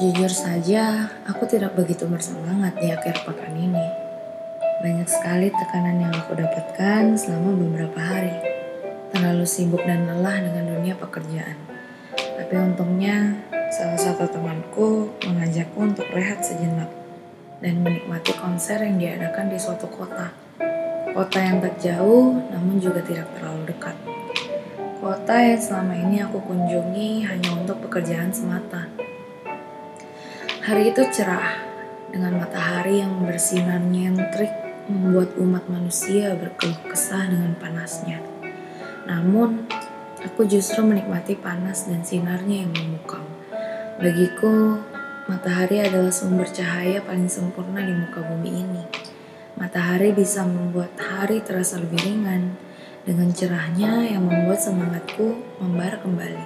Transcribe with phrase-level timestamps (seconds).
[0.00, 3.84] Jujur saja, aku tidak begitu bersemangat di akhir pekan ini.
[4.80, 8.32] Banyak sekali tekanan yang aku dapatkan selama beberapa hari.
[9.12, 11.52] Terlalu sibuk dan lelah dengan dunia pekerjaan.
[12.16, 16.88] Tapi untungnya, salah satu temanku mengajakku untuk rehat sejenak
[17.60, 20.32] dan menikmati konser yang diadakan di suatu kota.
[21.12, 24.00] Kota yang tak jauh, namun juga tidak terlalu dekat.
[24.96, 29.09] Kota yang selama ini aku kunjungi hanya untuk pekerjaan semata.
[30.60, 31.56] Hari itu cerah,
[32.12, 34.52] dengan matahari yang bersinar nyentrik
[34.92, 38.20] membuat umat manusia berkeluh kesah dengan panasnya.
[39.08, 39.64] Namun,
[40.20, 43.24] aku justru menikmati panas dan sinarnya yang memukau.
[44.04, 44.84] Bagiku,
[45.32, 48.84] matahari adalah sumber cahaya paling sempurna di muka bumi ini.
[49.56, 52.60] Matahari bisa membuat hari terasa lebih ringan,
[53.08, 56.44] dengan cerahnya yang membuat semangatku membara kembali.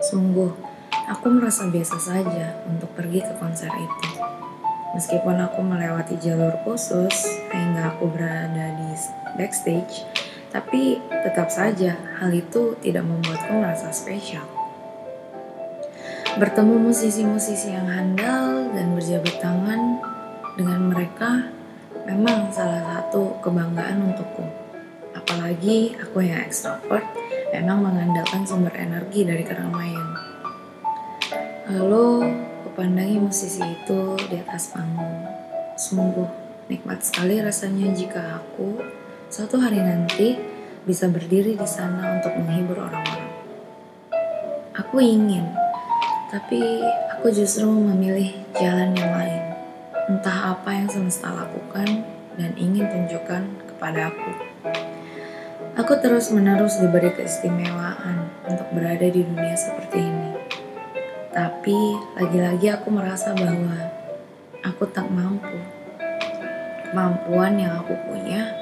[0.00, 0.75] Sungguh,
[1.06, 4.08] Aku merasa biasa saja untuk pergi ke konser itu.
[4.98, 7.14] Meskipun aku melewati jalur khusus
[7.46, 8.90] sehingga aku berada di
[9.38, 10.02] backstage,
[10.50, 14.42] tapi tetap saja hal itu tidak membuatku merasa spesial.
[16.42, 20.02] Bertemu musisi-musisi yang handal dan berjabat tangan
[20.58, 21.54] dengan mereka
[22.02, 24.42] memang salah satu kebanggaan untukku.
[25.14, 27.06] Apalagi aku yang ekstrovert
[27.54, 30.05] memang mengandalkan sumber energi dari keramaian.
[31.66, 32.22] Lalu
[32.62, 35.26] kupandangi musisi itu di atas panggung.
[35.74, 36.30] Sungguh
[36.70, 38.78] nikmat sekali rasanya jika aku
[39.26, 40.38] suatu hari nanti
[40.86, 43.34] bisa berdiri di sana untuk menghibur orang-orang.
[44.78, 45.42] Aku ingin,
[46.30, 46.86] tapi
[47.18, 49.42] aku justru memilih jalan yang lain.
[50.06, 52.06] Entah apa yang semesta lakukan
[52.38, 53.42] dan ingin tunjukkan
[53.74, 54.30] kepada aku.
[55.82, 60.25] Aku terus-menerus diberi keistimewaan untuk berada di dunia seperti ini.
[61.36, 63.76] Tapi lagi-lagi aku merasa bahwa
[64.64, 65.60] aku tak mampu.
[66.88, 68.56] Kemampuan yang aku punya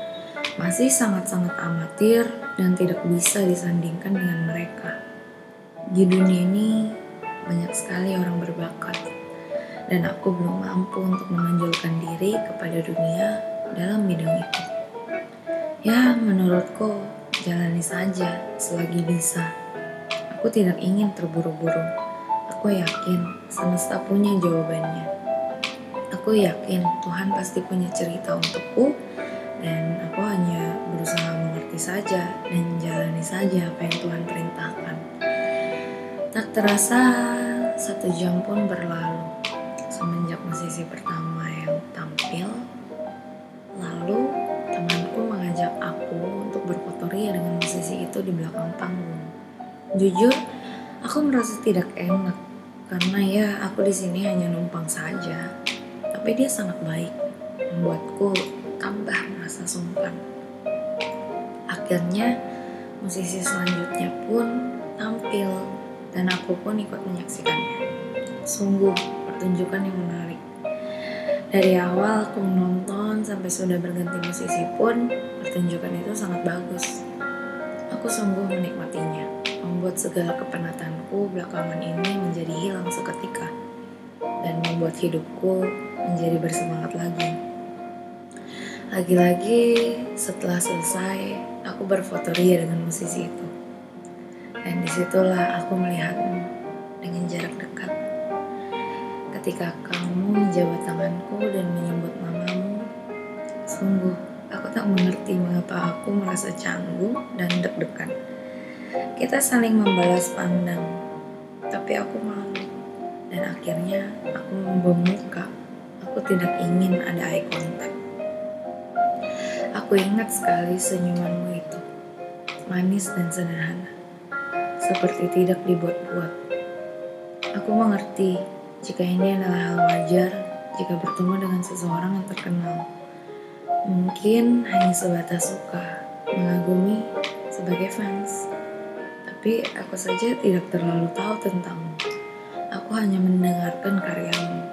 [0.58, 2.26] masih sangat-sangat amatir
[2.58, 4.90] dan tidak bisa disandingkan dengan mereka.
[5.94, 6.90] Di dunia ini
[7.46, 8.98] banyak sekali orang berbakat
[9.86, 13.38] dan aku belum mampu untuk menonjolkan diri kepada dunia
[13.78, 14.62] dalam bidang itu.
[15.86, 16.90] Ya, menurutku
[17.46, 19.46] jalani saja selagi bisa.
[20.34, 22.03] Aku tidak ingin terburu-buru.
[22.52, 25.06] Aku yakin semesta punya jawabannya.
[26.12, 28.92] Aku yakin Tuhan pasti punya cerita untukku
[29.64, 34.96] dan aku hanya berusaha mengerti saja dan jalani saja apa yang Tuhan perintahkan.
[36.36, 37.00] Tak terasa
[37.80, 39.24] satu jam pun berlalu
[39.88, 42.48] semenjak musisi pertama yang tampil.
[43.80, 44.20] Lalu
[44.68, 46.18] temanku mengajak aku
[46.50, 49.22] untuk berfoto ria dengan musisi itu di belakang panggung.
[49.94, 50.34] Jujur,
[51.14, 52.34] Aku merasa tidak enak
[52.90, 55.46] karena ya aku di sini hanya numpang saja.
[56.10, 57.14] Tapi dia sangat baik,
[57.54, 58.34] membuatku
[58.82, 60.10] tambah merasa sungkan.
[61.70, 62.34] Akhirnya
[62.98, 65.54] musisi selanjutnya pun tampil
[66.10, 67.94] dan aku pun ikut menyaksikannya.
[68.42, 68.98] Sungguh
[69.30, 70.42] pertunjukan yang menarik.
[71.54, 75.06] Dari awal aku menonton sampai sudah berganti musisi pun
[75.46, 77.06] pertunjukan itu sangat bagus.
[77.94, 83.48] Aku sungguh menikmatinya membuat segala kepenatanku belakangan ini menjadi hilang seketika
[84.20, 85.64] dan membuat hidupku
[85.96, 87.30] menjadi bersemangat lagi.
[88.92, 89.62] Lagi-lagi
[90.14, 91.18] setelah selesai,
[91.64, 93.46] aku berfoto ria dengan musisi itu.
[94.54, 96.36] Dan di situlah aku melihatmu
[97.00, 97.90] dengan jarak dekat.
[99.40, 102.80] Ketika kamu menjabat tanganku dan menyebut namamu,
[103.66, 104.14] sungguh
[104.52, 108.33] aku tak mengerti mengapa aku merasa canggung dan deg-degan.
[108.94, 110.78] Kita saling membalas pandang,
[111.66, 112.62] tapi aku malu.
[113.26, 115.50] Dan akhirnya aku membuka.
[116.06, 117.98] Aku tidak ingin ada eye contact.
[119.74, 121.78] Aku ingat sekali senyumanmu itu.
[122.70, 123.90] Manis dan sederhana.
[124.78, 126.32] Seperti tidak dibuat-buat.
[127.58, 128.38] Aku mengerti
[128.78, 130.30] jika ini adalah hal wajar
[130.78, 132.86] jika bertemu dengan seseorang yang terkenal.
[133.90, 135.82] Mungkin hanya sebatas suka,
[136.30, 137.02] mengagumi
[137.50, 138.53] sebagai fans
[139.44, 141.92] tapi aku saja tidak terlalu tahu tentangmu.
[142.80, 144.72] Aku hanya mendengarkan karyamu,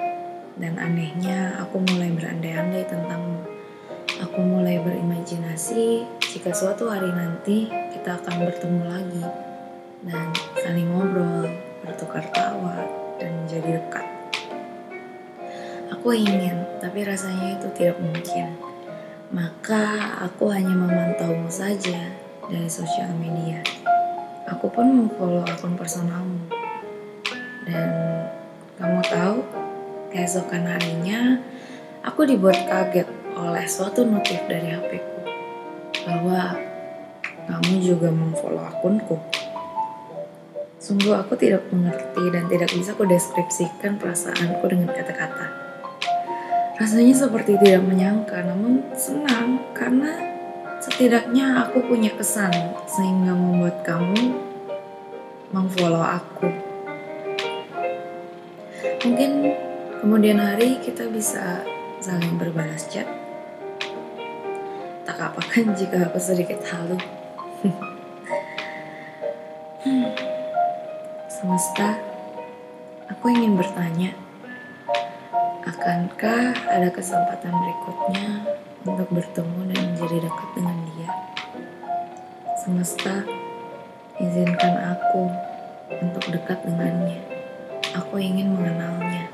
[0.63, 3.51] dan anehnya aku mulai berandai-andai tentangmu.
[4.23, 9.25] Aku mulai berimajinasi jika suatu hari nanti kita akan bertemu lagi
[10.07, 10.31] dan
[10.63, 11.51] saling ngobrol,
[11.83, 12.87] bertukar tawa,
[13.19, 14.07] dan jadi dekat.
[15.99, 18.55] Aku ingin, tapi rasanya itu tidak mungkin.
[19.35, 22.07] Maka aku hanya memantaumu saja
[22.47, 23.80] dari sosial media
[24.51, 26.43] aku pun memfollow akun personalmu
[27.63, 27.89] dan
[28.81, 29.45] Kamu tahu,
[30.09, 31.37] keesokan harinya
[32.01, 33.05] aku dibuat kaget
[33.37, 35.21] oleh suatu notif dari HP-ku
[36.01, 36.57] bahwa
[37.45, 39.21] kamu juga memfollow akunku.
[40.81, 45.45] Sungguh aku tidak mengerti dan tidak bisa ku deskripsikan perasaanku dengan kata-kata.
[46.81, 50.30] Rasanya seperti tidak menyangka, namun senang karena
[50.81, 52.49] setidaknya aku punya kesan
[52.89, 54.33] sehingga membuat kamu
[55.53, 56.49] memfollow aku.
[59.05, 59.31] Mungkin
[60.01, 61.61] kemudian hari kita bisa
[62.01, 63.05] saling berbalas chat.
[65.05, 66.97] Tak apakan jika aku sedikit halu.
[71.29, 71.97] Semesta,
[73.09, 74.13] aku ingin bertanya,
[75.65, 78.29] akankah ada kesempatan berikutnya
[78.85, 81.09] untuk bertemu dan menjadi dekat dengan dia?
[82.57, 83.21] Semesta,
[84.17, 85.29] izinkan aku
[86.01, 87.21] untuk dekat dengannya.
[87.93, 89.29] Aku ingin mengenalnya.